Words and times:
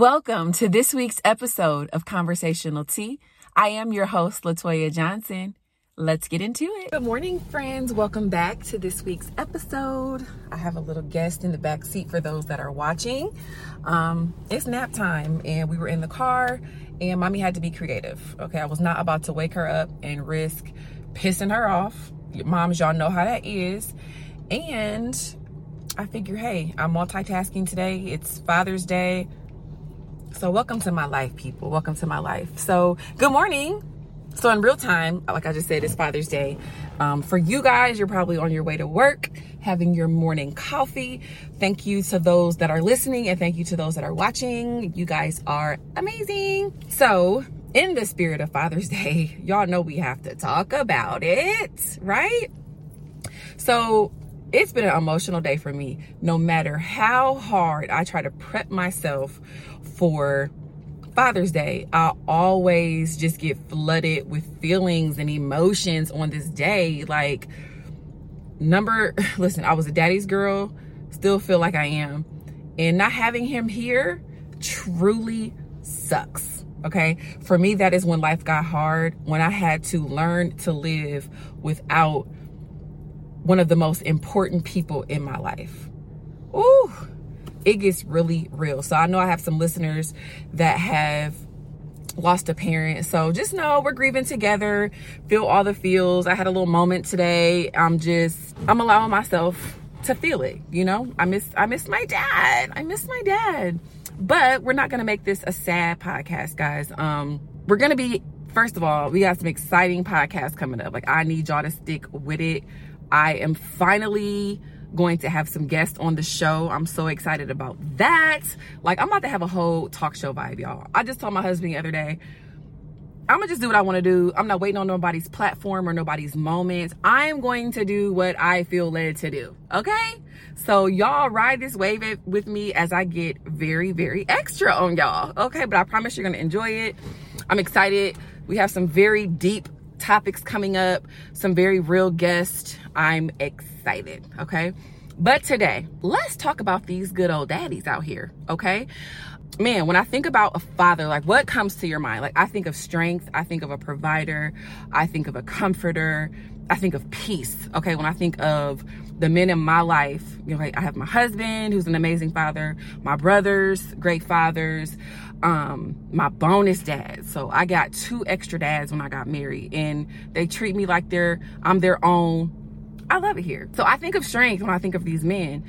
Welcome 0.00 0.52
to 0.52 0.70
this 0.70 0.94
week's 0.94 1.20
episode 1.26 1.90
of 1.92 2.06
Conversational 2.06 2.86
Tea. 2.86 3.20
I 3.54 3.68
am 3.68 3.92
your 3.92 4.06
host, 4.06 4.44
Latoya 4.44 4.90
Johnson. 4.90 5.58
Let's 5.94 6.26
get 6.26 6.40
into 6.40 6.64
it. 6.64 6.90
Good 6.90 7.02
morning, 7.02 7.38
friends. 7.38 7.92
Welcome 7.92 8.30
back 8.30 8.62
to 8.62 8.78
this 8.78 9.02
week's 9.02 9.30
episode. 9.36 10.26
I 10.50 10.56
have 10.56 10.76
a 10.76 10.80
little 10.80 11.02
guest 11.02 11.44
in 11.44 11.52
the 11.52 11.58
back 11.58 11.84
seat 11.84 12.08
for 12.08 12.18
those 12.18 12.46
that 12.46 12.60
are 12.60 12.72
watching. 12.72 13.36
Um, 13.84 14.32
it's 14.48 14.66
nap 14.66 14.94
time, 14.94 15.42
and 15.44 15.68
we 15.68 15.76
were 15.76 15.88
in 15.88 16.00
the 16.00 16.08
car, 16.08 16.62
and 16.98 17.20
mommy 17.20 17.38
had 17.38 17.56
to 17.56 17.60
be 17.60 17.70
creative. 17.70 18.40
Okay, 18.40 18.58
I 18.58 18.64
was 18.64 18.80
not 18.80 18.98
about 19.00 19.24
to 19.24 19.34
wake 19.34 19.52
her 19.52 19.68
up 19.68 19.90
and 20.02 20.26
risk 20.26 20.64
pissing 21.12 21.54
her 21.54 21.68
off. 21.68 22.10
Moms, 22.42 22.80
y'all 22.80 22.94
know 22.94 23.10
how 23.10 23.26
that 23.26 23.44
is. 23.44 23.92
And 24.50 25.14
I 25.98 26.06
figure, 26.06 26.36
hey, 26.36 26.72
I'm 26.78 26.94
multitasking 26.94 27.68
today. 27.68 27.98
It's 27.98 28.38
Father's 28.38 28.86
Day. 28.86 29.28
So, 30.32 30.50
welcome 30.50 30.80
to 30.80 30.92
my 30.92 31.04
life, 31.04 31.36
people. 31.36 31.70
Welcome 31.70 31.96
to 31.96 32.06
my 32.06 32.18
life. 32.18 32.58
So, 32.58 32.96
good 33.18 33.30
morning. 33.30 33.82
So, 34.36 34.48
in 34.50 34.62
real 34.62 34.76
time, 34.76 35.22
like 35.26 35.44
I 35.44 35.52
just 35.52 35.68
said, 35.68 35.84
it's 35.84 35.94
Father's 35.94 36.28
Day. 36.28 36.56
Um, 36.98 37.20
for 37.20 37.36
you 37.36 37.62
guys, 37.62 37.98
you're 37.98 38.08
probably 38.08 38.38
on 38.38 38.50
your 38.50 38.62
way 38.62 38.76
to 38.78 38.86
work, 38.86 39.28
having 39.60 39.92
your 39.92 40.08
morning 40.08 40.52
coffee. 40.52 41.20
Thank 41.58 41.84
you 41.84 42.02
to 42.04 42.18
those 42.18 42.58
that 42.58 42.70
are 42.70 42.80
listening, 42.80 43.28
and 43.28 43.38
thank 43.38 43.56
you 43.56 43.64
to 43.66 43.76
those 43.76 43.96
that 43.96 44.04
are 44.04 44.14
watching. 44.14 44.94
You 44.94 45.04
guys 45.04 45.42
are 45.46 45.78
amazing. 45.96 46.72
So, 46.88 47.44
in 47.74 47.94
the 47.94 48.06
spirit 48.06 48.40
of 48.40 48.50
Father's 48.50 48.88
Day, 49.00 49.36
y'all 49.44 49.66
know 49.66 49.82
we 49.82 49.96
have 49.96 50.22
to 50.22 50.34
talk 50.36 50.72
about 50.72 51.22
it, 51.22 51.98
right? 52.00 52.46
So, 53.58 54.12
it's 54.52 54.72
been 54.72 54.84
an 54.84 54.96
emotional 54.96 55.40
day 55.40 55.56
for 55.56 55.72
me. 55.72 55.98
No 56.22 56.36
matter 56.38 56.76
how 56.76 57.36
hard 57.36 57.90
I 57.90 58.04
try 58.04 58.22
to 58.22 58.30
prep 58.30 58.70
myself 58.70 59.40
for 60.00 60.50
Father's 61.14 61.52
Day, 61.52 61.86
I 61.92 62.12
always 62.26 63.18
just 63.18 63.38
get 63.38 63.58
flooded 63.68 64.30
with 64.30 64.62
feelings 64.62 65.18
and 65.18 65.28
emotions 65.28 66.10
on 66.10 66.30
this 66.30 66.46
day. 66.46 67.04
Like, 67.04 67.48
number, 68.58 69.14
listen, 69.38 69.62
I 69.62 69.74
was 69.74 69.86
a 69.86 69.92
daddy's 69.92 70.24
girl, 70.24 70.74
still 71.10 71.38
feel 71.38 71.58
like 71.58 71.74
I 71.74 71.84
am. 71.84 72.24
And 72.78 72.96
not 72.96 73.12
having 73.12 73.44
him 73.44 73.68
here 73.68 74.22
truly 74.58 75.52
sucks. 75.82 76.64
Okay. 76.86 77.18
For 77.42 77.58
me, 77.58 77.74
that 77.74 77.92
is 77.92 78.06
when 78.06 78.22
life 78.22 78.42
got 78.42 78.64
hard, 78.64 79.14
when 79.26 79.42
I 79.42 79.50
had 79.50 79.84
to 79.84 80.06
learn 80.06 80.56
to 80.60 80.72
live 80.72 81.28
without 81.60 82.22
one 83.42 83.60
of 83.60 83.68
the 83.68 83.76
most 83.76 84.00
important 84.00 84.64
people 84.64 85.02
in 85.02 85.20
my 85.20 85.36
life. 85.36 85.90
Ooh, 86.56 86.90
it 87.64 87.74
gets 87.76 88.04
really 88.04 88.48
real. 88.52 88.82
So 88.82 88.96
I 88.96 89.06
know 89.06 89.18
I 89.18 89.26
have 89.26 89.40
some 89.40 89.58
listeners 89.58 90.14
that 90.54 90.78
have 90.78 91.34
lost 92.16 92.48
a 92.48 92.54
parent. 92.54 93.06
So 93.06 93.32
just 93.32 93.52
know 93.52 93.80
we're 93.80 93.92
grieving 93.92 94.24
together. 94.24 94.90
Feel 95.28 95.44
all 95.44 95.64
the 95.64 95.74
feels. 95.74 96.26
I 96.26 96.34
had 96.34 96.46
a 96.46 96.50
little 96.50 96.66
moment 96.66 97.04
today. 97.06 97.70
I'm 97.74 97.98
just 97.98 98.56
I'm 98.68 98.80
allowing 98.80 99.10
myself 99.10 99.78
to 100.04 100.14
feel 100.14 100.42
it, 100.42 100.60
you 100.70 100.84
know? 100.84 101.12
I 101.18 101.24
miss 101.24 101.48
I 101.56 101.66
miss 101.66 101.88
my 101.88 102.04
dad. 102.06 102.72
I 102.74 102.82
miss 102.82 103.06
my 103.06 103.22
dad. 103.24 103.78
But 104.18 104.62
we're 104.62 104.74
not 104.74 104.90
going 104.90 104.98
to 104.98 105.04
make 105.04 105.24
this 105.24 105.42
a 105.46 105.52
sad 105.52 106.00
podcast, 106.00 106.56
guys. 106.56 106.92
Um 106.96 107.40
we're 107.66 107.76
going 107.76 107.90
to 107.90 107.96
be 107.96 108.22
first 108.52 108.76
of 108.76 108.82
all, 108.82 109.10
we 109.10 109.20
got 109.20 109.38
some 109.38 109.46
exciting 109.46 110.04
podcasts 110.04 110.56
coming 110.56 110.80
up. 110.80 110.92
Like 110.92 111.08
I 111.08 111.24
need 111.24 111.48
y'all 111.48 111.62
to 111.62 111.70
stick 111.70 112.06
with 112.12 112.40
it. 112.40 112.64
I 113.12 113.34
am 113.34 113.54
finally 113.54 114.60
going 114.94 115.18
to 115.18 115.28
have 115.28 115.48
some 115.48 115.66
guests 115.66 115.98
on 115.98 116.14
the 116.14 116.22
show. 116.22 116.68
I'm 116.68 116.86
so 116.86 117.06
excited 117.06 117.50
about 117.50 117.76
that. 117.96 118.42
Like, 118.82 119.00
I'm 119.00 119.08
about 119.08 119.22
to 119.22 119.28
have 119.28 119.42
a 119.42 119.46
whole 119.46 119.88
talk 119.88 120.16
show 120.16 120.32
vibe, 120.32 120.58
y'all. 120.58 120.86
I 120.94 121.02
just 121.02 121.20
told 121.20 121.34
my 121.34 121.42
husband 121.42 121.72
the 121.72 121.78
other 121.78 121.90
day, 121.90 122.18
I'm 123.28 123.38
gonna 123.38 123.48
just 123.48 123.60
do 123.60 123.68
what 123.68 123.76
I 123.76 123.82
wanna 123.82 124.02
do. 124.02 124.32
I'm 124.36 124.48
not 124.48 124.60
waiting 124.60 124.76
on 124.76 124.88
nobody's 124.88 125.28
platform 125.28 125.88
or 125.88 125.92
nobody's 125.92 126.34
moments. 126.34 126.94
I'm 127.04 127.40
going 127.40 127.70
to 127.72 127.84
do 127.84 128.12
what 128.12 128.38
I 128.40 128.64
feel 128.64 128.90
led 128.90 129.18
to 129.18 129.30
do, 129.30 129.54
okay? 129.72 130.14
So, 130.56 130.86
y'all 130.86 131.30
ride 131.30 131.60
this 131.60 131.76
wave 131.76 132.18
with 132.26 132.48
me 132.48 132.72
as 132.74 132.92
I 132.92 133.04
get 133.04 133.40
very, 133.44 133.92
very 133.92 134.28
extra 134.28 134.72
on 134.72 134.96
y'all, 134.96 135.32
okay? 135.36 135.64
But 135.64 135.78
I 135.78 135.84
promise 135.84 136.16
you're 136.16 136.24
gonna 136.24 136.38
enjoy 136.38 136.70
it. 136.70 136.96
I'm 137.48 137.60
excited. 137.60 138.18
We 138.48 138.56
have 138.56 138.70
some 138.70 138.88
very 138.88 139.28
deep 139.28 139.68
topics 140.00 140.42
coming 140.42 140.76
up, 140.76 141.06
some 141.32 141.54
very 141.54 141.78
real 141.78 142.10
guests. 142.10 142.76
I'm 142.96 143.30
excited, 143.38 143.69
okay? 144.38 144.72
But 145.18 145.44
today, 145.44 145.86
let's 146.02 146.36
talk 146.36 146.60
about 146.60 146.86
these 146.86 147.12
good 147.12 147.30
old 147.30 147.48
daddies 147.48 147.86
out 147.86 148.04
here, 148.04 148.32
okay? 148.48 148.86
Man, 149.58 149.86
when 149.86 149.96
I 149.96 150.04
think 150.04 150.24
about 150.24 150.52
a 150.54 150.60
father, 150.60 151.06
like 151.06 151.24
what 151.24 151.46
comes 151.46 151.74
to 151.76 151.86
your 151.86 151.98
mind? 151.98 152.22
Like 152.22 152.32
I 152.36 152.46
think 152.46 152.66
of 152.66 152.74
strength, 152.74 153.28
I 153.34 153.44
think 153.44 153.62
of 153.62 153.70
a 153.70 153.76
provider, 153.76 154.52
I 154.92 155.06
think 155.06 155.26
of 155.26 155.36
a 155.36 155.42
comforter, 155.42 156.30
I 156.70 156.76
think 156.76 156.94
of 156.94 157.10
peace, 157.10 157.68
okay? 157.74 157.96
When 157.96 158.06
I 158.06 158.12
think 158.12 158.40
of 158.40 158.84
the 159.18 159.28
men 159.28 159.50
in 159.50 159.58
my 159.58 159.82
life, 159.82 160.22
you 160.46 160.54
know, 160.54 160.60
like 160.60 160.78
I 160.78 160.80
have 160.80 160.96
my 160.96 161.04
husband 161.04 161.74
who's 161.74 161.86
an 161.86 161.94
amazing 161.94 162.30
father, 162.32 162.76
my 163.02 163.16
brothers, 163.16 163.82
great 163.98 164.22
fathers 164.22 164.96
um 165.42 165.96
my 166.12 166.28
bonus 166.28 166.80
dad 166.80 167.24
so 167.24 167.48
i 167.50 167.64
got 167.64 167.92
two 167.92 168.24
extra 168.26 168.58
dads 168.58 168.92
when 168.92 169.00
i 169.00 169.08
got 169.08 169.26
married 169.26 169.72
and 169.72 170.06
they 170.32 170.46
treat 170.46 170.76
me 170.76 170.84
like 170.84 171.08
they're 171.08 171.40
i'm 171.62 171.80
their 171.80 172.02
own 172.04 172.52
i 173.10 173.18
love 173.18 173.38
it 173.38 173.44
here 173.44 173.68
so 173.74 173.84
i 173.84 173.96
think 173.96 174.14
of 174.14 174.24
strength 174.24 174.60
when 174.60 174.70
i 174.70 174.78
think 174.78 174.94
of 174.94 175.04
these 175.04 175.24
men 175.24 175.64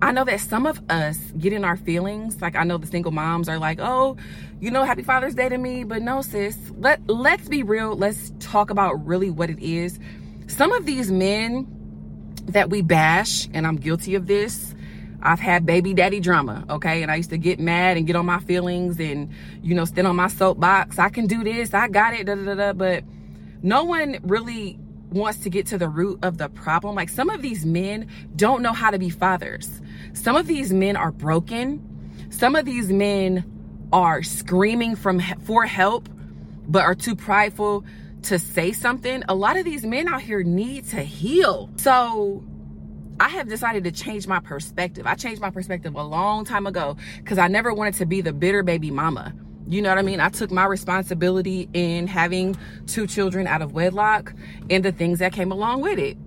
i 0.00 0.10
know 0.12 0.24
that 0.24 0.40
some 0.40 0.66
of 0.66 0.80
us 0.88 1.18
get 1.38 1.52
in 1.52 1.64
our 1.64 1.76
feelings 1.76 2.40
like 2.40 2.56
i 2.56 2.64
know 2.64 2.78
the 2.78 2.86
single 2.86 3.12
moms 3.12 3.48
are 3.48 3.58
like 3.58 3.78
oh 3.80 4.16
you 4.60 4.70
know 4.70 4.84
happy 4.84 5.02
father's 5.02 5.34
day 5.34 5.48
to 5.48 5.58
me 5.58 5.84
but 5.84 6.02
no 6.02 6.22
sis 6.22 6.56
let 6.78 7.00
let's 7.08 7.48
be 7.48 7.62
real 7.62 7.94
let's 7.96 8.32
talk 8.40 8.70
about 8.70 8.94
really 9.06 9.30
what 9.30 9.50
it 9.50 9.58
is 9.58 9.98
some 10.46 10.72
of 10.72 10.86
these 10.86 11.10
men 11.10 11.66
that 12.46 12.70
we 12.70 12.82
bash 12.82 13.48
and 13.52 13.66
i'm 13.66 13.76
guilty 13.76 14.14
of 14.14 14.26
this 14.26 14.74
I've 15.22 15.40
had 15.40 15.64
baby 15.64 15.94
daddy 15.94 16.20
drama, 16.20 16.64
okay? 16.68 17.02
And 17.02 17.10
I 17.10 17.16
used 17.16 17.30
to 17.30 17.38
get 17.38 17.60
mad 17.60 17.96
and 17.96 18.06
get 18.06 18.16
on 18.16 18.26
my 18.26 18.40
feelings 18.40 18.98
and, 18.98 19.30
you 19.62 19.74
know, 19.74 19.84
stand 19.84 20.06
on 20.06 20.16
my 20.16 20.26
soapbox. 20.28 20.98
I 20.98 21.10
can 21.10 21.26
do 21.26 21.44
this, 21.44 21.72
I 21.72 21.88
got 21.88 22.14
it, 22.14 22.26
da 22.26 22.34
da 22.34 22.42
da. 22.42 22.54
da. 22.54 22.72
But 22.72 23.04
no 23.62 23.84
one 23.84 24.18
really 24.22 24.78
wants 25.14 25.40
to 25.40 25.50
get 25.50 25.66
to 25.66 25.78
the 25.78 25.88
root 25.88 26.18
of 26.22 26.38
the 26.38 26.48
problem. 26.48 26.94
Like 26.94 27.08
some 27.08 27.30
of 27.30 27.42
these 27.42 27.64
men 27.64 28.08
don't 28.36 28.62
know 28.62 28.72
how 28.72 28.90
to 28.90 28.98
be 28.98 29.10
fathers. 29.10 29.80
Some 30.12 30.36
of 30.36 30.46
these 30.46 30.72
men 30.72 30.96
are 30.96 31.12
broken. 31.12 32.28
Some 32.30 32.56
of 32.56 32.64
these 32.64 32.90
men 32.90 33.44
are 33.92 34.22
screaming 34.22 34.96
from 34.96 35.20
for 35.44 35.66
help 35.66 36.08
but 36.66 36.84
are 36.84 36.94
too 36.94 37.14
prideful 37.14 37.84
to 38.22 38.38
say 38.38 38.72
something. 38.72 39.22
A 39.28 39.34
lot 39.34 39.56
of 39.56 39.64
these 39.64 39.84
men 39.84 40.08
out 40.08 40.22
here 40.22 40.42
need 40.42 40.88
to 40.88 41.02
heal. 41.02 41.70
So 41.76 42.44
I 43.20 43.28
have 43.30 43.48
decided 43.48 43.84
to 43.84 43.92
change 43.92 44.26
my 44.26 44.40
perspective. 44.40 45.06
I 45.06 45.14
changed 45.14 45.40
my 45.40 45.50
perspective 45.50 45.94
a 45.94 46.02
long 46.02 46.44
time 46.44 46.66
ago 46.66 46.96
because 47.18 47.38
I 47.38 47.48
never 47.48 47.72
wanted 47.74 47.94
to 47.94 48.06
be 48.06 48.20
the 48.20 48.32
bitter 48.32 48.62
baby 48.62 48.90
mama. 48.90 49.34
You 49.72 49.80
know 49.80 49.88
what 49.88 49.96
I 49.96 50.02
mean? 50.02 50.20
I 50.20 50.28
took 50.28 50.50
my 50.50 50.66
responsibility 50.66 51.66
in 51.72 52.06
having 52.06 52.54
two 52.86 53.06
children 53.06 53.46
out 53.46 53.62
of 53.62 53.72
wedlock 53.72 54.34
and 54.68 54.84
the 54.84 54.92
things 54.92 55.18
that 55.20 55.32
came 55.32 55.50
along 55.50 55.80
with 55.80 55.98
it. 55.98 56.18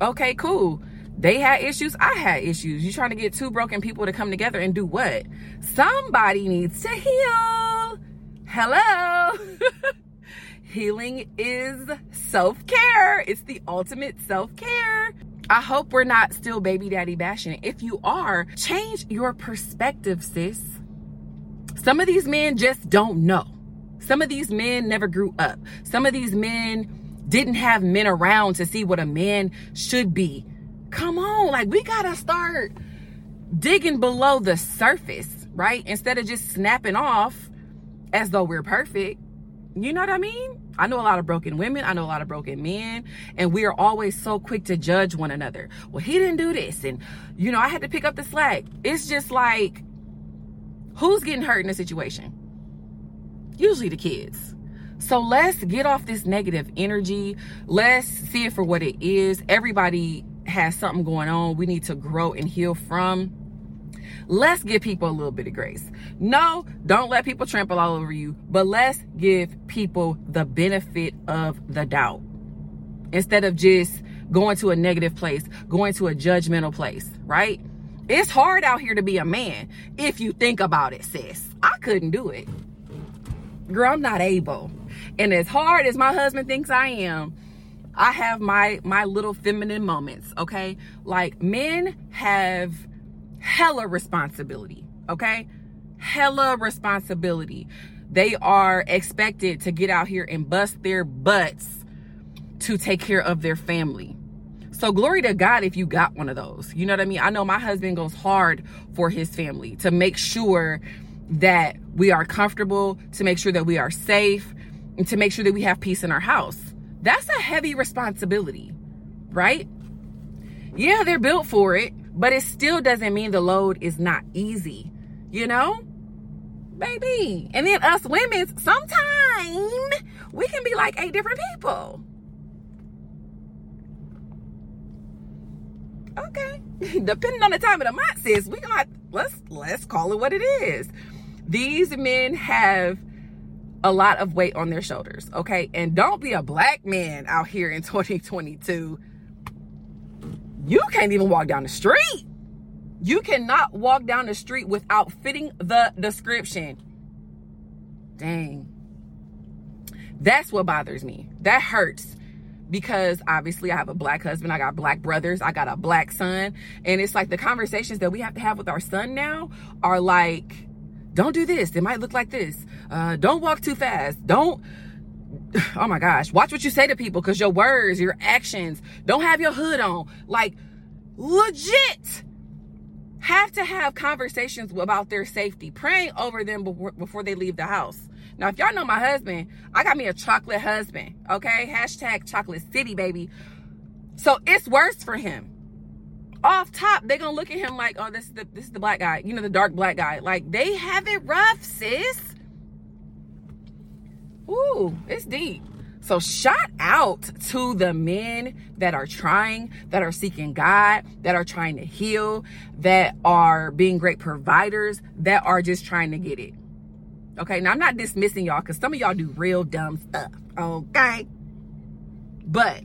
Okay, 0.00 0.34
cool. 0.34 0.80
They 1.18 1.38
had 1.38 1.60
issues, 1.62 1.94
I 2.00 2.14
had 2.14 2.42
issues. 2.44 2.82
You 2.82 2.90
trying 2.90 3.10
to 3.10 3.16
get 3.16 3.34
two 3.34 3.50
broken 3.50 3.82
people 3.82 4.06
to 4.06 4.12
come 4.12 4.30
together 4.30 4.58
and 4.58 4.74
do 4.74 4.86
what? 4.86 5.24
Somebody 5.60 6.48
needs 6.48 6.80
to 6.80 6.88
heal. 6.88 7.98
Hello. 8.46 9.36
Healing 10.62 11.28
is 11.36 11.90
self 12.10 12.66
care. 12.66 13.20
It's 13.20 13.42
the 13.42 13.60
ultimate 13.68 14.18
self 14.26 14.56
care. 14.56 15.12
I 15.50 15.60
hope 15.60 15.92
we're 15.92 16.04
not 16.04 16.32
still 16.32 16.58
baby 16.58 16.88
daddy 16.88 17.16
bashing. 17.16 17.60
If 17.62 17.82
you 17.82 18.00
are, 18.02 18.46
change 18.56 19.04
your 19.10 19.34
perspective, 19.34 20.24
sis. 20.24 20.77
Some 21.82 22.00
of 22.00 22.06
these 22.06 22.26
men 22.26 22.56
just 22.56 22.88
don't 22.88 23.24
know. 23.24 23.46
Some 24.00 24.22
of 24.22 24.28
these 24.28 24.50
men 24.50 24.88
never 24.88 25.06
grew 25.06 25.34
up. 25.38 25.58
Some 25.84 26.06
of 26.06 26.12
these 26.12 26.34
men 26.34 27.22
didn't 27.28 27.54
have 27.54 27.82
men 27.82 28.06
around 28.06 28.54
to 28.54 28.66
see 28.66 28.84
what 28.84 28.98
a 28.98 29.06
man 29.06 29.50
should 29.74 30.14
be. 30.14 30.46
Come 30.90 31.18
on, 31.18 31.48
like 31.52 31.68
we 31.68 31.82
gotta 31.82 32.16
start 32.16 32.72
digging 33.58 34.00
below 34.00 34.38
the 34.38 34.56
surface, 34.56 35.46
right? 35.54 35.86
Instead 35.86 36.18
of 36.18 36.26
just 36.26 36.50
snapping 36.50 36.96
off 36.96 37.50
as 38.12 38.30
though 38.30 38.44
we're 38.44 38.62
perfect. 38.62 39.20
You 39.74 39.92
know 39.92 40.00
what 40.00 40.10
I 40.10 40.18
mean? 40.18 40.72
I 40.78 40.86
know 40.86 41.00
a 41.00 41.02
lot 41.02 41.18
of 41.18 41.26
broken 41.26 41.56
women. 41.56 41.84
I 41.84 41.92
know 41.92 42.04
a 42.04 42.06
lot 42.06 42.22
of 42.22 42.28
broken 42.28 42.62
men. 42.62 43.04
And 43.36 43.52
we 43.52 43.64
are 43.64 43.72
always 43.72 44.20
so 44.20 44.40
quick 44.40 44.64
to 44.64 44.76
judge 44.76 45.14
one 45.14 45.30
another. 45.30 45.68
Well, 45.90 46.02
he 46.02 46.14
didn't 46.18 46.36
do 46.36 46.52
this. 46.52 46.84
And, 46.84 47.00
you 47.36 47.52
know, 47.52 47.58
I 47.60 47.68
had 47.68 47.82
to 47.82 47.88
pick 47.88 48.04
up 48.04 48.16
the 48.16 48.24
slack. 48.24 48.64
It's 48.82 49.06
just 49.06 49.30
like, 49.30 49.82
who's 50.98 51.22
getting 51.22 51.42
hurt 51.42 51.60
in 51.60 51.68
the 51.68 51.74
situation? 51.74 52.32
Usually 53.56 53.88
the 53.88 53.96
kids. 53.96 54.54
So 54.98 55.20
let's 55.20 55.62
get 55.64 55.86
off 55.86 56.06
this 56.06 56.26
negative 56.26 56.70
energy. 56.76 57.36
Let's 57.66 58.06
see 58.06 58.46
it 58.46 58.52
for 58.52 58.62
what 58.64 58.82
it 58.82 59.02
is. 59.02 59.42
Everybody 59.48 60.24
has 60.46 60.74
something 60.74 61.04
going 61.04 61.28
on 61.28 61.56
we 61.56 61.66
need 61.66 61.84
to 61.84 61.94
grow 61.94 62.32
and 62.32 62.48
heal 62.48 62.74
from 62.74 63.30
let's 64.28 64.62
give 64.62 64.82
people 64.82 65.08
a 65.08 65.10
little 65.10 65.32
bit 65.32 65.46
of 65.46 65.54
grace. 65.54 65.90
No, 66.20 66.64
don't 66.86 67.10
let 67.10 67.24
people 67.24 67.46
trample 67.46 67.78
all 67.78 67.94
over 67.94 68.12
you, 68.12 68.36
but 68.48 68.66
let's 68.66 68.98
give 69.16 69.54
people 69.66 70.18
the 70.28 70.44
benefit 70.44 71.14
of 71.26 71.72
the 71.72 71.86
doubt 71.86 72.20
instead 73.12 73.44
of 73.44 73.56
just 73.56 74.02
going 74.30 74.56
to 74.58 74.70
a 74.70 74.76
negative 74.76 75.14
place, 75.14 75.42
going 75.68 75.94
to 75.94 76.08
a 76.08 76.14
judgmental 76.14 76.74
place, 76.74 77.10
right? 77.24 77.60
It's 78.08 78.30
hard 78.30 78.64
out 78.64 78.80
here 78.80 78.94
to 78.94 79.02
be 79.02 79.18
a 79.18 79.24
man 79.24 79.68
if 79.98 80.18
you 80.18 80.32
think 80.32 80.60
about 80.60 80.94
it, 80.94 81.04
sis. 81.04 81.48
I 81.62 81.76
couldn't 81.82 82.10
do 82.10 82.30
it. 82.30 82.48
Girl, 83.70 83.92
I'm 83.92 84.00
not 84.00 84.22
able. 84.22 84.70
And 85.18 85.34
as 85.34 85.46
hard 85.46 85.84
as 85.84 85.96
my 85.96 86.14
husband 86.14 86.48
thinks 86.48 86.70
I 86.70 86.88
am, 86.88 87.34
I 87.94 88.12
have 88.12 88.40
my 88.40 88.80
my 88.82 89.04
little 89.04 89.34
feminine 89.34 89.84
moments, 89.84 90.32
okay? 90.38 90.78
Like 91.04 91.42
men 91.42 91.96
have 92.10 92.74
hella 93.40 93.86
responsibility, 93.86 94.84
okay? 95.10 95.46
Hella 95.98 96.56
responsibility. 96.56 97.66
They 98.10 98.36
are 98.36 98.84
expected 98.86 99.60
to 99.62 99.72
get 99.72 99.90
out 99.90 100.08
here 100.08 100.24
and 100.24 100.48
bust 100.48 100.82
their 100.82 101.04
butts 101.04 101.84
to 102.60 102.78
take 102.78 103.00
care 103.00 103.20
of 103.20 103.42
their 103.42 103.56
family. 103.56 104.16
So 104.78 104.92
glory 104.92 105.22
to 105.22 105.34
God 105.34 105.64
if 105.64 105.76
you 105.76 105.86
got 105.86 106.14
one 106.14 106.28
of 106.28 106.36
those. 106.36 106.72
You 106.72 106.86
know 106.86 106.92
what 106.92 107.00
I 107.00 107.04
mean? 107.04 107.18
I 107.18 107.30
know 107.30 107.44
my 107.44 107.58
husband 107.58 107.96
goes 107.96 108.14
hard 108.14 108.62
for 108.94 109.10
his 109.10 109.34
family 109.34 109.74
to 109.76 109.90
make 109.90 110.16
sure 110.16 110.80
that 111.30 111.76
we 111.96 112.12
are 112.12 112.24
comfortable, 112.24 112.96
to 113.14 113.24
make 113.24 113.38
sure 113.38 113.50
that 113.50 113.66
we 113.66 113.76
are 113.76 113.90
safe, 113.90 114.54
and 114.96 115.06
to 115.08 115.16
make 115.16 115.32
sure 115.32 115.44
that 115.44 115.52
we 115.52 115.62
have 115.62 115.80
peace 115.80 116.04
in 116.04 116.12
our 116.12 116.20
house. 116.20 116.58
That's 117.02 117.28
a 117.28 117.42
heavy 117.42 117.74
responsibility, 117.74 118.72
right? 119.30 119.68
Yeah, 120.76 121.02
they're 121.02 121.18
built 121.18 121.46
for 121.48 121.74
it, 121.74 121.92
but 122.16 122.32
it 122.32 122.42
still 122.42 122.80
doesn't 122.80 123.12
mean 123.12 123.32
the 123.32 123.40
load 123.40 123.78
is 123.80 123.98
not 123.98 124.22
easy, 124.32 124.92
you 125.32 125.48
know? 125.48 125.80
Baby. 126.78 127.50
And 127.52 127.66
then 127.66 127.82
us 127.82 128.04
women, 128.04 128.56
sometimes 128.58 130.02
we 130.30 130.46
can 130.46 130.62
be 130.62 130.76
like 130.76 131.00
eight 131.00 131.12
different 131.12 131.40
people. 131.52 132.04
Okay. 136.26 136.60
Depending 137.04 137.42
on 137.42 137.50
the 137.50 137.58
time 137.58 137.80
of 137.80 137.86
the 137.86 137.92
month 137.92 138.22
sis 138.22 138.46
we 138.46 138.60
gonna 138.60 138.86
let's 139.10 139.40
let's 139.48 139.84
call 139.84 140.12
it 140.12 140.18
what 140.18 140.32
it 140.32 140.42
is. 140.42 140.88
These 141.46 141.96
men 141.96 142.34
have 142.34 142.98
a 143.84 143.92
lot 143.92 144.18
of 144.18 144.34
weight 144.34 144.54
on 144.56 144.70
their 144.70 144.82
shoulders 144.82 145.30
okay? 145.34 145.70
And 145.74 145.94
don't 145.94 146.20
be 146.20 146.32
a 146.32 146.42
black 146.42 146.84
man 146.84 147.26
out 147.26 147.48
here 147.48 147.70
in 147.70 147.82
2022 147.82 148.98
you 150.68 150.82
can't 150.92 151.12
even 151.12 151.30
walk 151.30 151.46
down 151.46 151.62
the 151.62 151.68
street. 151.68 152.26
You 153.00 153.22
cannot 153.22 153.72
walk 153.72 154.04
down 154.04 154.26
the 154.26 154.34
street 154.34 154.68
without 154.68 155.10
fitting 155.10 155.50
the 155.56 155.94
description. 155.98 156.76
Dang. 158.16 158.68
That's 160.20 160.52
what 160.52 160.66
bothers 160.66 161.04
me. 161.04 161.30
That 161.40 161.62
hurts 161.62 162.16
because 162.70 163.22
obviously 163.26 163.72
I 163.72 163.76
have 163.76 163.88
a 163.88 163.94
black 163.94 164.22
husband, 164.22 164.52
I 164.52 164.58
got 164.58 164.76
black 164.76 165.00
brothers, 165.00 165.40
I 165.40 165.52
got 165.52 165.68
a 165.68 165.76
black 165.76 166.12
son. 166.12 166.54
And 166.84 167.00
it's 167.00 167.14
like 167.14 167.30
the 167.30 167.38
conversations 167.38 168.00
that 168.00 168.12
we 168.12 168.20
have 168.20 168.34
to 168.34 168.40
have 168.40 168.58
with 168.58 168.68
our 168.68 168.80
son 168.80 169.14
now 169.14 169.50
are 169.82 170.00
like, 170.00 170.54
don't 171.14 171.32
do 171.32 171.46
this. 171.46 171.74
It 171.74 171.82
might 171.82 172.00
look 172.00 172.12
like 172.12 172.30
this. 172.30 172.56
Uh, 172.90 173.16
don't 173.16 173.40
walk 173.40 173.60
too 173.60 173.74
fast. 173.74 174.24
Don't, 174.26 174.62
oh 175.76 175.88
my 175.88 175.98
gosh, 175.98 176.32
watch 176.32 176.52
what 176.52 176.64
you 176.64 176.70
say 176.70 176.86
to 176.86 176.96
people 176.96 177.20
because 177.20 177.40
your 177.40 177.50
words, 177.50 178.00
your 178.00 178.16
actions, 178.20 178.82
don't 179.04 179.22
have 179.22 179.40
your 179.40 179.52
hood 179.52 179.80
on. 179.80 180.08
Like, 180.26 180.54
legit 181.16 182.24
have 183.20 183.52
to 183.52 183.64
have 183.64 183.94
conversations 183.94 184.72
about 184.72 185.10
their 185.10 185.24
safety, 185.24 185.70
praying 185.70 186.12
over 186.16 186.44
them 186.44 186.64
before, 186.64 186.92
before 186.92 187.22
they 187.22 187.34
leave 187.34 187.56
the 187.56 187.64
house. 187.64 188.07
Now, 188.38 188.48
if 188.48 188.58
y'all 188.58 188.72
know 188.72 188.84
my 188.84 189.00
husband, 189.00 189.48
I 189.74 189.82
got 189.82 189.96
me 189.96 190.06
a 190.06 190.14
chocolate 190.14 190.60
husband, 190.60 191.16
okay? 191.28 191.68
Hashtag 191.70 192.24
chocolate 192.24 192.62
city, 192.72 192.94
baby. 192.94 193.28
So 194.14 194.38
it's 194.46 194.68
worse 194.68 195.02
for 195.02 195.16
him. 195.16 195.50
Off 196.44 196.70
top, 196.70 197.02
they're 197.04 197.18
gonna 197.18 197.32
look 197.32 197.50
at 197.50 197.58
him 197.58 197.76
like, 197.76 197.96
oh, 197.98 198.10
this 198.10 198.26
is 198.26 198.32
the 198.32 198.46
this 198.52 198.66
is 198.66 198.70
the 198.70 198.78
black 198.78 199.00
guy, 199.00 199.22
you 199.24 199.34
know, 199.34 199.42
the 199.42 199.48
dark 199.48 199.72
black 199.72 199.96
guy. 199.96 200.20
Like 200.20 200.48
they 200.50 200.76
have 200.76 201.08
it 201.08 201.20
rough, 201.24 201.64
sis. 201.64 202.20
Ooh, 204.48 204.96
it's 205.08 205.24
deep. 205.24 205.64
So 206.00 206.20
shout 206.20 206.70
out 206.78 207.22
to 207.48 207.74
the 207.74 207.92
men 207.92 208.54
that 208.78 208.94
are 208.94 209.06
trying, 209.06 209.72
that 209.90 210.02
are 210.02 210.12
seeking 210.12 210.52
God, 210.52 211.04
that 211.22 211.34
are 211.34 211.44
trying 211.44 211.76
to 211.76 211.84
heal, 211.84 212.44
that 212.78 213.16
are 213.24 213.72
being 213.72 213.98
great 213.98 214.20
providers, 214.20 215.02
that 215.18 215.44
are 215.44 215.60
just 215.60 215.84
trying 215.84 216.12
to 216.12 216.18
get 216.18 216.38
it. 216.38 216.54
Okay, 217.38 217.60
now 217.60 217.72
I'm 217.72 217.78
not 217.78 217.96
dismissing 217.96 218.44
y'all 218.46 218.60
because 218.60 218.76
some 218.76 218.92
of 218.92 218.98
y'all 218.98 219.14
do 219.14 219.32
real 219.36 219.64
dumb 219.64 219.98
stuff. 219.98 220.32
Okay. 220.58 221.26
But 222.44 222.82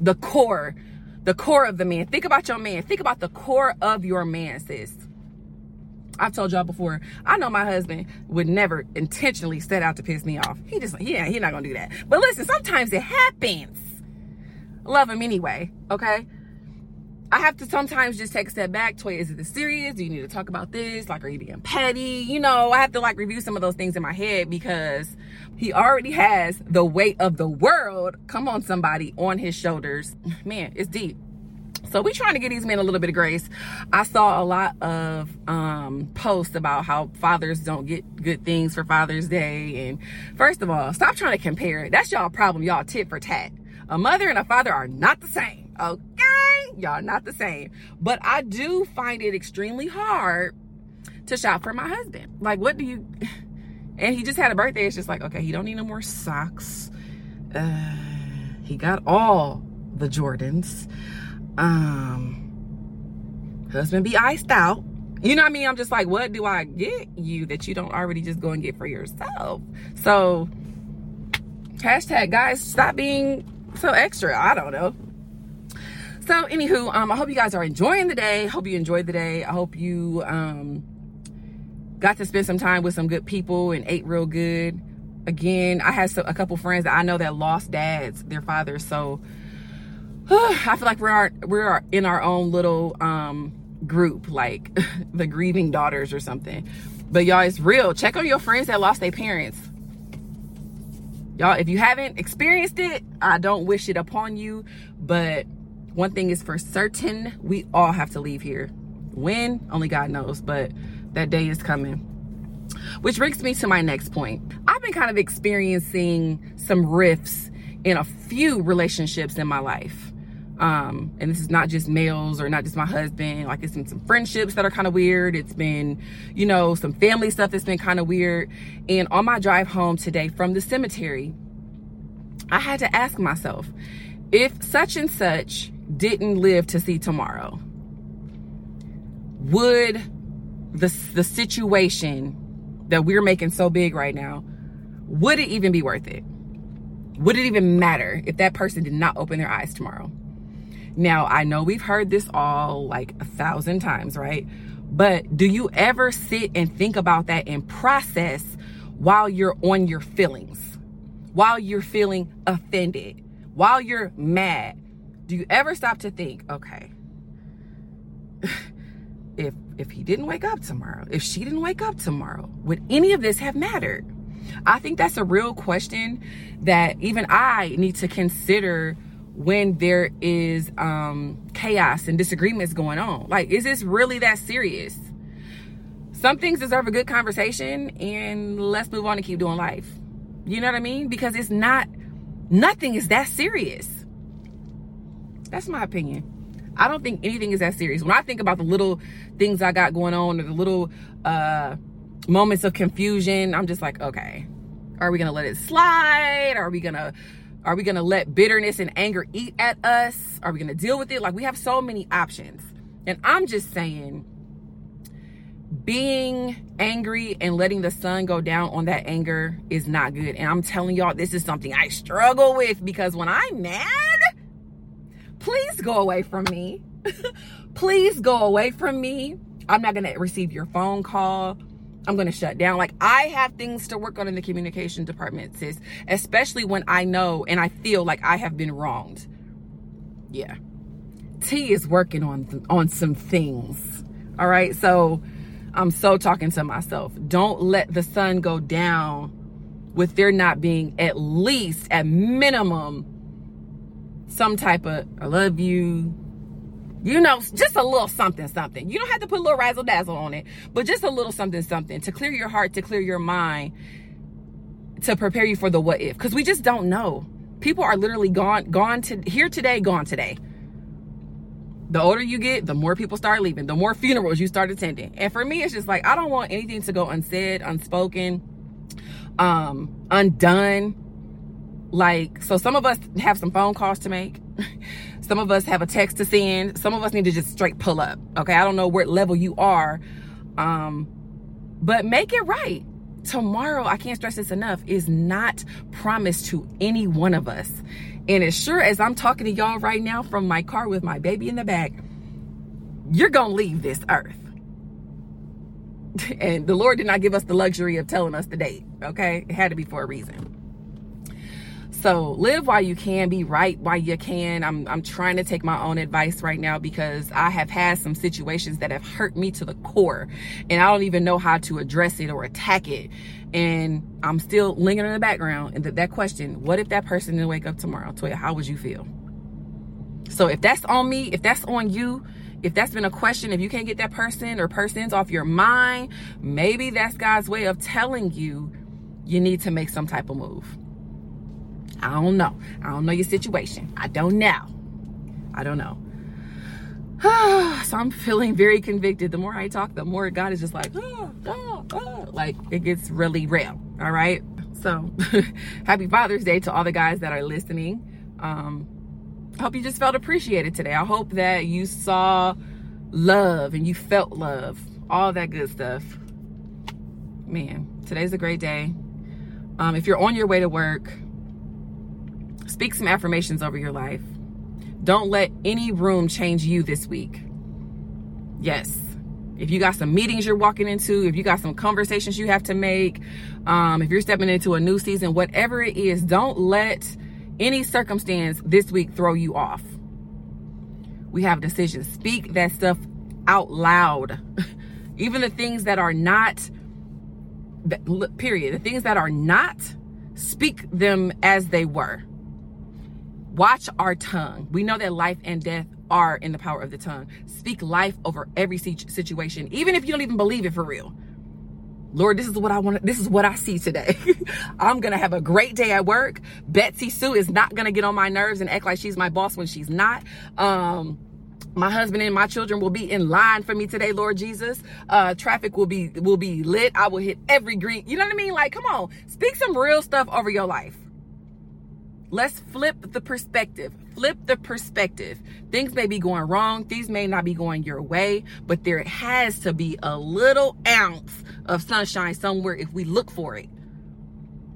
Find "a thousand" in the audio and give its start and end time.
153.20-153.80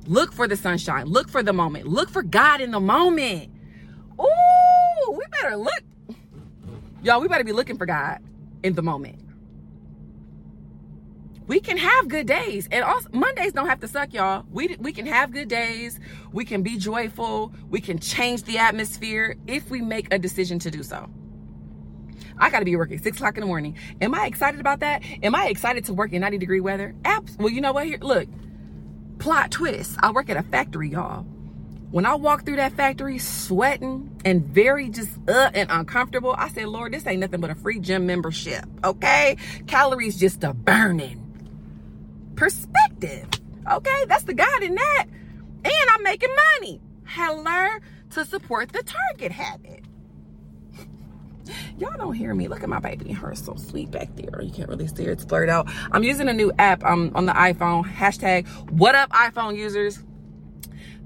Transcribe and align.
Look 0.07 0.33
for 0.33 0.47
the 0.47 0.57
sunshine. 0.57 1.07
Look 1.07 1.29
for 1.29 1.43
the 1.43 1.53
moment. 1.53 1.89
Look 1.89 2.11
for 2.11 2.23
God 2.23 2.61
in 2.61 2.71
the 2.71 2.79
moment. 2.79 3.51
Ooh, 4.21 5.11
we 5.11 5.25
better 5.43 5.57
look. 5.57 5.83
Y'all, 7.03 7.21
we 7.21 7.27
better 7.27 7.43
be 7.43 7.51
looking 7.51 7.77
for 7.77 7.87
God 7.87 8.21
in 8.63 8.75
the 8.75 8.83
moment. 8.83 9.21
We 11.49 11.61
can 11.61 11.79
have 11.79 12.09
good 12.09 12.27
days. 12.27 12.69
And 12.71 12.85
also 12.85 13.09
Mondays 13.13 13.55
don't 13.55 13.69
have 13.69 13.81
to 13.81 13.89
suck, 13.89 14.13
y'all. 14.13 14.45
We 14.53 14.77
we 14.79 14.93
can 14.93 15.07
have 15.07 15.33
good 15.33 15.49
days. 15.49 15.99
We 16.31 16.45
can 16.45 16.63
be 16.63 16.77
joyful. 16.77 17.53
We 17.71 17.81
can 17.81 17.99
change 17.99 18.43
the 18.43 18.59
atmosphere 18.59 19.35
if 19.47 19.71
we 19.71 19.81
make 19.81 20.13
a 20.13 20.19
decision 20.19 20.59
to 20.61 20.71
do 20.71 20.83
so. 20.83 21.09
I 22.39 22.51
got 22.51 22.61
to 22.61 22.65
be 22.67 22.77
working 22.77 22.99
six 22.99 23.17
o'clock 23.17 23.37
in 23.37 23.41
the 23.41 23.47
morning. 23.47 23.77
Am 24.01 24.15
I 24.15 24.27
excited 24.27 24.61
about 24.61 24.81
that? 24.81 25.03
Am 25.23 25.35
I 25.35 25.47
excited 25.47 25.87
to 25.87 25.95
work 25.95 26.13
in 26.13 26.21
90 26.21 26.39
degree 26.39 26.61
weather? 26.61 26.95
Apps. 27.03 27.37
Well, 27.39 27.49
you 27.49 27.61
know 27.63 27.73
what? 27.73 27.87
Here, 27.87 27.99
look. 28.01 28.29
Plot 29.19 29.51
twist. 29.51 29.97
I 30.01 30.13
work 30.13 30.29
at 30.31 30.37
a 30.37 30.43
factory, 30.43 30.91
y'all. 30.91 31.23
When 31.91 32.05
I 32.05 32.15
walk 32.15 32.45
through 32.45 32.57
that 32.57 32.75
factory 32.75 33.19
sweating 33.19 34.21
and 34.25 34.45
very 34.45 34.91
just 34.91 35.11
uh 35.27 35.51
and 35.55 35.71
uncomfortable, 35.71 36.35
I 36.37 36.51
said, 36.51 36.69
Lord, 36.69 36.93
this 36.93 37.07
ain't 37.07 37.21
nothing 37.21 37.41
but 37.41 37.49
a 37.49 37.55
free 37.55 37.81
gym 37.81 38.07
membership. 38.07 38.67
Okay? 38.85 39.39
Calories 39.67 40.21
just 40.21 40.45
a 40.45 40.53
burning. 40.53 41.28
Perspective. 42.39 43.27
Okay? 43.69 44.05
That's 44.07 44.23
the 44.23 44.33
God 44.33 44.63
in 44.63 44.77
that. 44.77 45.07
And 45.65 45.91
I'm 45.91 46.03
making 46.05 46.31
money. 46.61 46.81
Hello 47.05 47.79
to 48.11 48.25
support 48.25 48.73
the 48.73 48.85
target 48.85 49.33
habit. 49.33 49.85
Y'all 51.79 51.97
don't 51.97 52.15
hear 52.15 52.33
me. 52.35 52.47
Look 52.47 52.63
at 52.63 52.69
my 52.69 52.79
baby. 52.79 53.11
Her 53.11 53.35
so 53.35 53.57
sweet 53.57 53.91
back 53.91 54.15
there. 54.15 54.41
You 54.41 54.53
can't 54.53 54.69
really 54.69 54.87
see 54.87 55.05
her. 55.07 55.11
It's 55.11 55.25
blurred 55.25 55.49
out. 55.49 55.69
I'm 55.91 56.05
using 56.05 56.29
a 56.29 56.33
new 56.33 56.53
app 56.61 56.85
um, 56.85 57.11
on 57.17 57.27
the 57.27 57.33
iPhone. 57.33 57.85
Hashtag 57.85 58.47
what 58.71 58.95
up 58.95 59.11
iPhone 59.11 59.57
users. 59.57 59.99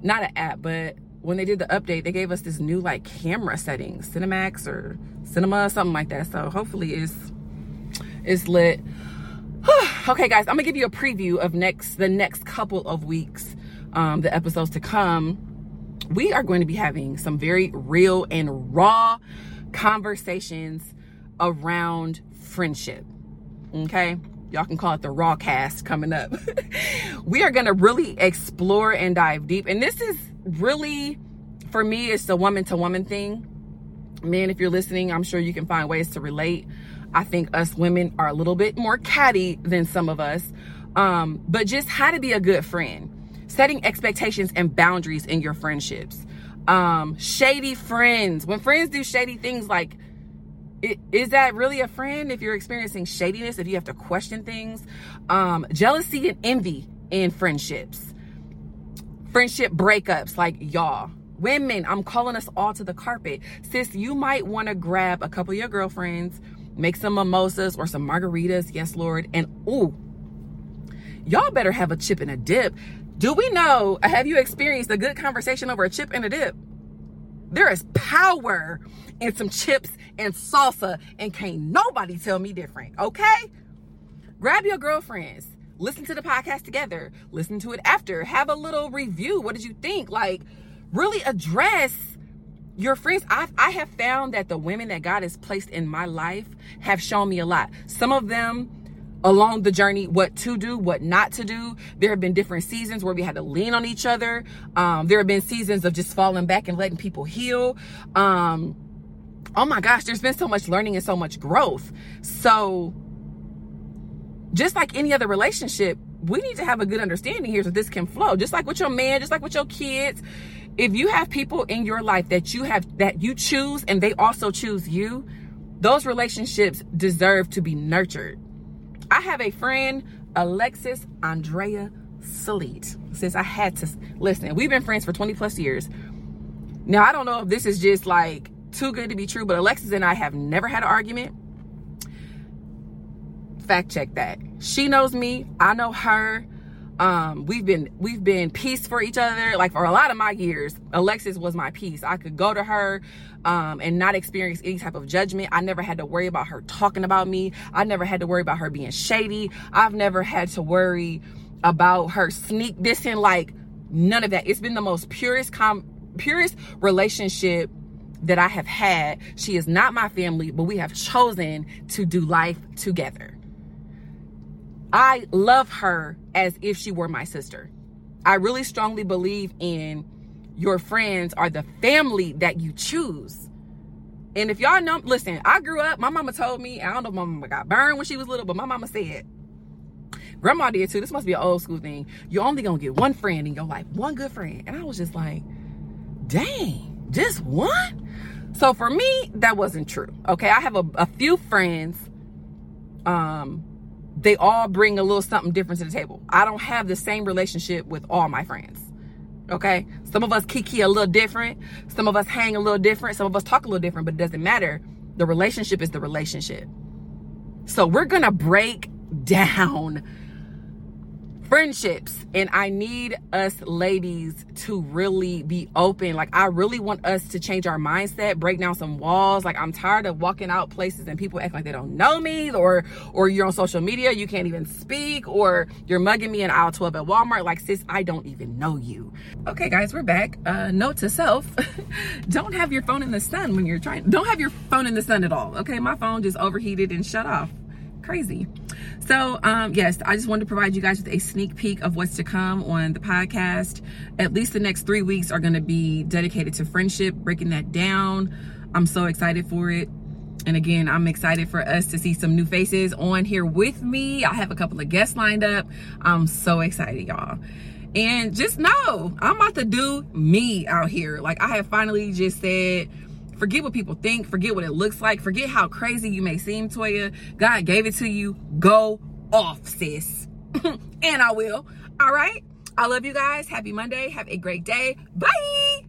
Not 0.02 0.24
an 0.24 0.36
app, 0.36 0.60
but 0.60 0.96
when 1.22 1.38
they 1.38 1.46
did 1.46 1.60
the 1.60 1.66
update, 1.66 2.04
they 2.04 2.12
gave 2.12 2.30
us 2.30 2.42
this 2.42 2.58
new 2.58 2.80
like 2.80 3.04
camera 3.04 3.56
settings, 3.56 4.10
Cinemax 4.10 4.66
or 4.66 4.98
Cinema, 5.24 5.70
something 5.70 5.94
like 5.94 6.10
that. 6.10 6.26
So 6.26 6.50
hopefully 6.50 6.92
it's 6.92 7.32
it's 8.22 8.48
lit. 8.48 8.80
okay, 10.08 10.28
guys, 10.28 10.46
I'm 10.48 10.56
gonna 10.56 10.62
give 10.64 10.76
you 10.76 10.86
a 10.86 10.90
preview 10.90 11.38
of 11.38 11.54
next 11.54 11.96
the 11.96 12.08
next 12.08 12.44
couple 12.44 12.80
of 12.80 13.04
weeks, 13.04 13.54
um, 13.92 14.22
the 14.22 14.34
episodes 14.34 14.70
to 14.70 14.80
come. 14.80 15.38
We 16.10 16.32
are 16.32 16.42
going 16.42 16.60
to 16.60 16.66
be 16.66 16.74
having 16.74 17.16
some 17.16 17.38
very 17.38 17.70
real 17.72 18.26
and 18.30 18.74
raw 18.74 19.18
conversations 19.72 20.94
around 21.40 22.20
friendship. 22.40 23.04
Okay? 23.74 24.18
Y'all 24.50 24.64
can 24.64 24.76
call 24.76 24.92
it 24.92 25.02
the 25.02 25.10
raw 25.10 25.36
cast 25.36 25.86
coming 25.86 26.12
up. 26.12 26.32
we 27.24 27.42
are 27.42 27.50
to 27.50 27.72
really 27.72 28.18
explore 28.18 28.92
and 28.92 29.14
dive 29.14 29.46
deep. 29.46 29.66
And 29.66 29.82
this 29.82 30.00
is 30.00 30.16
really, 30.44 31.18
for 31.70 31.82
me, 31.82 32.10
it's 32.10 32.26
the 32.26 32.36
woman 32.36 32.64
to 32.64 32.76
woman 32.76 33.04
thing. 33.04 33.46
Man, 34.22 34.50
if 34.50 34.60
you're 34.60 34.70
listening, 34.70 35.10
I'm 35.10 35.22
sure 35.22 35.40
you 35.40 35.54
can 35.54 35.66
find 35.66 35.88
ways 35.88 36.10
to 36.10 36.20
relate. 36.20 36.66
I 37.14 37.24
think 37.24 37.54
us 37.54 37.74
women 37.74 38.14
are 38.18 38.28
a 38.28 38.32
little 38.32 38.54
bit 38.56 38.76
more 38.76 38.98
catty 38.98 39.58
than 39.62 39.84
some 39.84 40.08
of 40.08 40.20
us. 40.20 40.52
Um, 40.96 41.42
but 41.48 41.66
just 41.66 41.88
how 41.88 42.10
to 42.10 42.20
be 42.20 42.32
a 42.32 42.40
good 42.40 42.64
friend, 42.64 43.10
setting 43.46 43.84
expectations 43.84 44.52
and 44.54 44.74
boundaries 44.74 45.26
in 45.26 45.40
your 45.40 45.54
friendships. 45.54 46.26
Um 46.68 47.16
shady 47.18 47.74
friends. 47.74 48.46
When 48.46 48.60
friends 48.60 48.90
do 48.90 49.02
shady 49.02 49.36
things 49.36 49.68
like 49.68 49.96
it, 50.80 50.98
is 51.10 51.30
that 51.30 51.54
really 51.54 51.80
a 51.80 51.88
friend 51.88 52.30
if 52.30 52.40
you're 52.40 52.54
experiencing 52.54 53.04
shadiness 53.04 53.58
if 53.58 53.66
you 53.66 53.74
have 53.74 53.84
to 53.84 53.94
question 53.94 54.44
things? 54.44 54.86
Um 55.28 55.66
jealousy 55.72 56.28
and 56.28 56.38
envy 56.44 56.86
in 57.10 57.30
friendships. 57.30 58.14
Friendship 59.32 59.72
breakups 59.72 60.36
like 60.36 60.56
y'all 60.60 61.10
women 61.38 61.84
i'm 61.86 62.04
calling 62.04 62.36
us 62.36 62.48
all 62.56 62.72
to 62.72 62.84
the 62.84 62.94
carpet. 62.94 63.40
Sis 63.70 63.94
you 63.94 64.14
might 64.14 64.46
want 64.46 64.68
to 64.68 64.74
grab 64.76 65.22
a 65.22 65.28
couple 65.28 65.52
of 65.52 65.58
your 65.58 65.68
girlfriends 65.68 66.40
make 66.76 66.96
some 66.96 67.14
mimosas 67.14 67.76
or 67.76 67.86
some 67.86 68.08
margaritas 68.08 68.74
yes 68.74 68.96
lord 68.96 69.28
and 69.34 69.46
ooh 69.68 69.94
y'all 71.26 71.50
better 71.50 71.72
have 71.72 71.92
a 71.92 71.96
chip 71.96 72.20
and 72.20 72.30
a 72.30 72.36
dip 72.36 72.74
do 73.22 73.34
we 73.34 73.48
know, 73.50 74.00
have 74.02 74.26
you 74.26 74.36
experienced 74.36 74.90
a 74.90 74.96
good 74.96 75.16
conversation 75.16 75.70
over 75.70 75.84
a 75.84 75.88
chip 75.88 76.10
and 76.12 76.24
a 76.24 76.28
dip? 76.28 76.56
There 77.52 77.70
is 77.70 77.84
power 77.94 78.80
in 79.20 79.36
some 79.36 79.48
chips 79.48 79.90
and 80.18 80.34
salsa, 80.34 80.98
and 81.20 81.32
can't 81.32 81.60
nobody 81.60 82.18
tell 82.18 82.40
me 82.40 82.52
different, 82.52 82.98
okay? 82.98 83.52
Grab 84.40 84.64
your 84.64 84.76
girlfriends, 84.76 85.46
listen 85.78 86.04
to 86.06 86.16
the 86.16 86.20
podcast 86.22 86.64
together, 86.64 87.12
listen 87.30 87.60
to 87.60 87.70
it 87.70 87.78
after, 87.84 88.24
have 88.24 88.48
a 88.48 88.56
little 88.56 88.90
review. 88.90 89.40
What 89.40 89.54
did 89.54 89.62
you 89.62 89.74
think? 89.74 90.10
Like, 90.10 90.42
really 90.92 91.22
address 91.22 91.96
your 92.76 92.96
friends. 92.96 93.24
i 93.28 93.48
I 93.58 93.70
have 93.70 93.88
found 93.90 94.34
that 94.34 94.48
the 94.48 94.58
women 94.58 94.88
that 94.88 95.02
God 95.02 95.22
has 95.22 95.36
placed 95.36 95.70
in 95.70 95.86
my 95.86 96.06
life 96.06 96.48
have 96.80 97.02
shown 97.02 97.28
me 97.28 97.38
a 97.38 97.46
lot. 97.46 97.70
Some 97.86 98.12
of 98.12 98.28
them, 98.28 98.70
along 99.24 99.62
the 99.62 99.72
journey 99.72 100.06
what 100.06 100.34
to 100.34 100.56
do 100.56 100.76
what 100.76 101.00
not 101.00 101.32
to 101.32 101.44
do 101.44 101.76
there 101.98 102.10
have 102.10 102.18
been 102.20 102.32
different 102.32 102.64
seasons 102.64 103.04
where 103.04 103.14
we 103.14 103.22
had 103.22 103.36
to 103.36 103.42
lean 103.42 103.74
on 103.74 103.84
each 103.84 104.04
other 104.04 104.42
um, 104.76 105.06
there 105.06 105.18
have 105.18 105.26
been 105.26 105.40
seasons 105.40 105.84
of 105.84 105.92
just 105.92 106.14
falling 106.14 106.46
back 106.46 106.66
and 106.68 106.76
letting 106.76 106.96
people 106.96 107.22
heal 107.24 107.76
um, 108.16 108.74
oh 109.54 109.64
my 109.64 109.80
gosh 109.80 110.04
there's 110.04 110.20
been 110.20 110.34
so 110.34 110.48
much 110.48 110.68
learning 110.68 110.96
and 110.96 111.04
so 111.04 111.14
much 111.14 111.38
growth 111.38 111.92
so 112.22 112.92
just 114.54 114.74
like 114.74 114.96
any 114.96 115.12
other 115.12 115.28
relationship 115.28 115.98
we 116.24 116.40
need 116.40 116.56
to 116.56 116.64
have 116.64 116.80
a 116.80 116.86
good 116.86 117.00
understanding 117.00 117.50
here 117.50 117.62
so 117.62 117.70
this 117.70 117.88
can 117.88 118.06
flow 118.06 118.36
just 118.36 118.52
like 118.52 118.66
with 118.66 118.80
your 118.80 118.90
man 118.90 119.20
just 119.20 119.30
like 119.30 119.42
with 119.42 119.54
your 119.54 119.66
kids 119.66 120.22
if 120.78 120.94
you 120.94 121.08
have 121.08 121.30
people 121.30 121.64
in 121.64 121.84
your 121.86 122.02
life 122.02 122.28
that 122.30 122.54
you 122.54 122.64
have 122.64 122.98
that 122.98 123.22
you 123.22 123.34
choose 123.34 123.84
and 123.84 124.00
they 124.00 124.14
also 124.14 124.50
choose 124.50 124.88
you 124.88 125.26
those 125.80 126.06
relationships 126.06 126.82
deserve 126.96 127.50
to 127.50 127.60
be 127.60 127.74
nurtured 127.74 128.38
I 129.12 129.20
have 129.20 129.42
a 129.42 129.50
friend, 129.50 130.02
Alexis 130.36 131.06
Andrea 131.22 131.90
Salite. 132.20 132.96
Since 133.14 133.34
I 133.34 133.42
had 133.42 133.76
to 133.76 133.88
listen, 134.18 134.54
we've 134.54 134.70
been 134.70 134.82
friends 134.82 135.04
for 135.04 135.12
20 135.12 135.34
plus 135.34 135.58
years. 135.58 135.90
Now, 136.86 137.04
I 137.04 137.12
don't 137.12 137.26
know 137.26 137.40
if 137.40 137.48
this 137.48 137.66
is 137.66 137.78
just 137.78 138.06
like 138.06 138.50
too 138.70 138.90
good 138.90 139.10
to 139.10 139.14
be 139.14 139.26
true, 139.26 139.44
but 139.44 139.58
Alexis 139.58 139.92
and 139.92 140.02
I 140.02 140.14
have 140.14 140.32
never 140.32 140.66
had 140.66 140.82
an 140.82 140.88
argument. 140.88 141.36
Fact 143.66 143.90
check 143.90 144.14
that. 144.14 144.38
She 144.60 144.88
knows 144.88 145.14
me, 145.14 145.44
I 145.60 145.74
know 145.74 145.92
her 145.92 146.46
um 147.02 147.46
we've 147.46 147.66
been 147.66 147.90
we've 147.98 148.22
been 148.22 148.48
peace 148.48 148.86
for 148.86 149.02
each 149.02 149.18
other. 149.18 149.56
Like 149.56 149.72
for 149.72 149.84
a 149.84 149.90
lot 149.90 150.12
of 150.12 150.16
my 150.16 150.30
years 150.30 150.76
alexis 150.92 151.36
was 151.36 151.54
my 151.54 151.72
peace. 151.72 152.04
I 152.04 152.16
could 152.16 152.36
go 152.36 152.54
to 152.54 152.62
her 152.62 153.02
um 153.44 153.80
and 153.80 153.98
not 153.98 154.14
experience 154.14 154.60
any 154.62 154.78
type 154.78 154.94
of 154.94 155.06
judgment. 155.06 155.48
I 155.50 155.62
never 155.62 155.82
had 155.82 155.98
to 155.98 156.06
worry 156.06 156.28
about 156.28 156.46
her 156.46 156.62
talking 156.62 157.02
about 157.02 157.26
me. 157.26 157.52
I 157.74 157.82
never 157.82 158.04
had 158.04 158.20
to 158.20 158.28
worry 158.28 158.40
about 158.40 158.58
her 158.58 158.70
being 158.70 158.92
shady. 158.92 159.50
I've 159.72 159.94
never 159.94 160.22
had 160.22 160.50
to 160.50 160.62
worry 160.62 161.20
about 161.64 162.08
her 162.12 162.30
sneak 162.30 162.76
dissing 162.76 163.16
like 163.16 163.52
none 163.90 164.22
of 164.22 164.30
that. 164.30 164.46
It's 164.46 164.60
been 164.60 164.74
the 164.74 164.80
most 164.80 165.08
purest 165.08 165.52
com 165.52 165.84
purest 166.16 166.56
relationship 166.80 167.68
that 168.22 168.38
i 168.38 168.46
have 168.46 168.68
had. 168.68 169.18
She 169.34 169.56
is 169.56 169.66
not 169.66 169.92
my 169.92 170.08
family 170.08 170.52
but 170.52 170.62
we 170.62 170.76
have 170.76 170.94
chosen 170.94 171.66
to 171.88 172.06
do 172.06 172.20
life 172.20 172.58
together 172.76 173.36
I 174.92 175.26
love 175.30 175.70
her 175.70 176.16
as 176.34 176.58
if 176.60 176.76
she 176.76 176.90
were 176.90 177.08
my 177.08 177.24
sister. 177.24 177.70
I 178.24 178.34
really 178.34 178.64
strongly 178.64 179.04
believe 179.04 179.52
in 179.58 180.04
your 180.56 180.78
friends 180.78 181.34
are 181.34 181.50
the 181.50 181.64
family 181.80 182.34
that 182.34 182.60
you 182.60 182.72
choose. 182.72 183.48
And 184.36 184.50
if 184.50 184.60
y'all 184.60 184.80
know, 184.80 185.00
listen, 185.02 185.40
I 185.44 185.60
grew 185.60 185.80
up, 185.80 185.98
my 185.98 186.10
mama 186.10 186.32
told 186.32 186.60
me, 186.60 186.80
I 186.80 186.92
don't 186.92 187.02
know 187.02 187.08
if 187.08 187.14
my 187.14 187.24
mama 187.24 187.48
got 187.48 187.68
burned 187.68 187.96
when 187.96 188.04
she 188.04 188.16
was 188.16 188.28
little, 188.28 188.46
but 188.46 188.56
my 188.56 188.64
mama 188.64 188.86
said, 188.86 189.26
grandma 190.40 190.70
did 190.70 190.90
too. 190.90 191.00
This 191.00 191.10
must 191.10 191.26
be 191.26 191.32
an 191.32 191.40
old 191.40 191.62
school 191.62 191.78
thing. 191.78 192.06
You're 192.28 192.44
only 192.44 192.62
gonna 192.62 192.78
get 192.78 192.94
one 192.94 193.14
friend 193.14 193.46
in 193.46 193.54
your 193.54 193.64
life, 193.64 193.86
one 193.92 194.14
good 194.14 194.32
friend. 194.32 194.62
And 194.66 194.76
I 194.76 194.84
was 194.84 194.98
just 194.98 195.14
like, 195.14 195.42
dang, 196.26 197.06
just 197.10 197.40
one? 197.40 198.08
So 198.54 198.74
for 198.74 198.90
me, 198.90 199.30
that 199.36 199.56
wasn't 199.56 199.88
true. 199.88 200.12
Okay, 200.28 200.48
I 200.48 200.60
have 200.60 200.76
a, 200.76 200.84
a 200.94 201.06
few 201.06 201.36
friends 201.36 201.96
um 203.04 203.64
they 204.16 204.36
all 204.36 204.68
bring 204.68 204.98
a 204.98 205.02
little 205.02 205.22
something 205.22 205.52
different 205.52 205.80
to 205.80 205.86
the 205.86 205.90
table. 205.90 206.22
I 206.28 206.44
don't 206.44 206.60
have 206.60 206.88
the 206.88 206.96
same 206.96 207.24
relationship 207.24 207.86
with 207.86 208.04
all 208.10 208.28
my 208.28 208.44
friends. 208.44 208.80
Okay? 209.50 209.86
Some 210.10 210.22
of 210.22 210.32
us 210.32 210.44
kiki 210.44 210.80
a 210.80 210.88
little 210.88 211.06
different. 211.06 211.58
Some 211.88 212.08
of 212.08 212.16
us 212.16 212.26
hang 212.26 212.56
a 212.56 212.60
little 212.60 212.78
different. 212.78 213.16
Some 213.16 213.26
of 213.26 213.34
us 213.36 213.42
talk 213.42 213.64
a 213.64 213.68
little 213.68 213.80
different, 213.80 214.04
but 214.04 214.14
it 214.14 214.18
doesn't 214.18 214.42
matter. 214.42 214.80
The 215.16 215.26
relationship 215.26 215.82
is 215.82 215.90
the 215.90 216.00
relationship. 216.00 216.68
So 217.66 217.86
we're 217.86 218.04
going 218.04 218.22
to 218.22 218.30
break 218.30 218.88
down 219.24 220.02
friendships. 221.52 222.24
And 222.32 222.48
i 222.54 222.70
need 222.70 223.14
us 223.34 223.60
ladies 223.60 224.46
to 224.54 224.80
really 224.80 225.42
be 225.42 225.68
open. 225.76 226.16
Like 226.16 226.34
i 226.34 226.46
really 226.46 226.80
want 226.80 227.04
us 227.04 227.28
to 227.28 227.38
change 227.38 227.66
our 227.66 227.76
mindset 227.76 228.36
break 228.36 228.58
down 228.58 228.74
some 228.74 228.96
walls. 228.98 229.44
Like 229.44 229.58
i'm 229.58 229.70
tired 229.70 230.06
of 230.06 230.22
walking 230.22 230.48
out 230.48 230.70
places 230.70 231.06
and 231.08 231.18
people 231.18 231.42
act 231.42 231.52
like 231.52 231.64
they 231.64 231.72
don't 231.72 231.94
know 231.94 232.18
me 232.18 232.50
or 232.52 232.86
or 233.12 233.28
you're 233.28 233.44
on 233.44 233.52
social 233.52 233.82
media 233.82 234.12
you 234.12 234.26
can't 234.26 234.46
even 234.46 234.64
speak 234.64 235.28
or 235.28 235.68
you're 235.86 235.98
mugging 235.98 236.32
me 236.32 236.40
in 236.40 236.50
aisle 236.50 236.72
12 236.72 236.96
at 236.96 237.02
walmart. 237.02 237.44
Like 237.44 237.60
sis 237.60 237.84
i 237.86 238.02
don't 238.02 238.24
even 238.24 238.58
know 238.58 238.78
you. 238.78 239.12
Okay 239.46 239.68
guys 239.68 239.92
we're 239.92 240.02
back. 240.02 240.38
Uh 240.46 240.70
note 240.70 240.96
to 240.98 241.10
self 241.10 241.44
don't 242.30 242.54
have 242.54 242.72
your 242.72 242.80
phone 242.80 243.02
in 243.02 243.10
the 243.10 243.20
sun 243.20 243.56
when 243.56 243.66
you're 243.66 243.78
trying 243.78 244.04
don't 244.08 244.26
have 244.26 244.40
your 244.40 244.50
phone 244.70 244.86
in 244.86 244.94
the 244.94 245.02
sun 245.02 245.22
at 245.22 245.34
all. 245.34 245.54
Okay 245.58 245.78
my 245.80 245.96
phone 245.96 246.22
just 246.22 246.38
overheated 246.38 246.90
and 246.92 247.04
shut 247.04 247.26
off 247.26 247.50
crazy 248.02 248.46
so, 249.06 249.38
um, 249.42 249.74
yes, 249.74 249.98
I 250.06 250.14
just 250.14 250.28
wanted 250.28 250.40
to 250.40 250.46
provide 250.46 250.76
you 250.76 250.82
guys 250.82 251.02
with 251.02 251.12
a 251.12 251.18
sneak 251.18 251.56
peek 251.56 251.80
of 251.82 251.96
what's 251.96 252.16
to 252.16 252.24
come 252.24 252.62
on 252.64 252.92
the 252.92 253.00
podcast. 253.00 253.82
At 254.18 254.32
least 254.32 254.52
the 254.52 254.60
next 254.60 254.86
three 254.86 255.02
weeks 255.02 255.32
are 255.32 255.40
going 255.40 255.54
to 255.54 255.60
be 255.60 256.04
dedicated 256.04 256.54
to 256.54 256.64
friendship, 256.64 257.14
breaking 257.14 257.50
that 257.50 257.72
down. 257.72 258.34
I'm 258.74 258.86
so 258.86 259.06
excited 259.06 259.46
for 259.48 259.70
it. 259.70 259.88
And 260.46 260.56
again, 260.56 260.88
I'm 260.88 261.08
excited 261.08 261.48
for 261.48 261.60
us 261.60 261.86
to 261.86 261.98
see 261.98 262.14
some 262.14 262.36
new 262.36 262.44
faces 262.44 262.94
on 262.94 263.24
here 263.24 263.44
with 263.44 263.82
me. 263.82 264.24
I 264.24 264.34
have 264.34 264.50
a 264.50 264.54
couple 264.54 264.80
of 264.80 264.88
guests 264.88 265.16
lined 265.16 265.44
up. 265.44 265.66
I'm 266.00 266.26
so 266.26 266.60
excited, 266.60 267.06
y'all. 267.06 267.38
And 267.94 268.34
just 268.34 268.58
know, 268.58 269.16
I'm 269.20 269.36
about 269.36 269.56
to 269.56 269.64
do 269.64 270.06
me 270.12 270.66
out 270.66 270.90
here. 270.90 271.18
Like, 271.20 271.42
I 271.42 271.56
have 271.56 271.66
finally 271.66 272.12
just 272.12 272.40
said, 272.40 272.88
Forget 273.38 273.62
what 273.62 273.72
people 273.72 273.94
think. 273.94 274.28
Forget 274.28 274.54
what 274.54 274.64
it 274.64 274.72
looks 274.72 275.00
like. 275.00 275.20
Forget 275.20 275.48
how 275.48 275.68
crazy 275.68 276.10
you 276.10 276.22
may 276.22 276.38
seem, 276.38 276.68
Toya. 276.68 277.14
God 277.36 277.64
gave 277.64 277.86
it 277.86 277.94
to 277.96 278.06
you. 278.06 278.34
Go 278.58 279.00
off, 279.32 279.66
sis. 279.66 280.28
and 280.64 281.22
I 281.22 281.32
will. 281.32 281.66
All 282.00 282.12
right. 282.12 282.44
I 282.76 282.86
love 282.86 283.04
you 283.04 283.12
guys. 283.12 283.48
Happy 283.48 283.72
Monday. 283.72 284.10
Have 284.10 284.28
a 284.28 284.36
great 284.36 284.64
day. 284.64 284.96
Bye. 285.14 285.71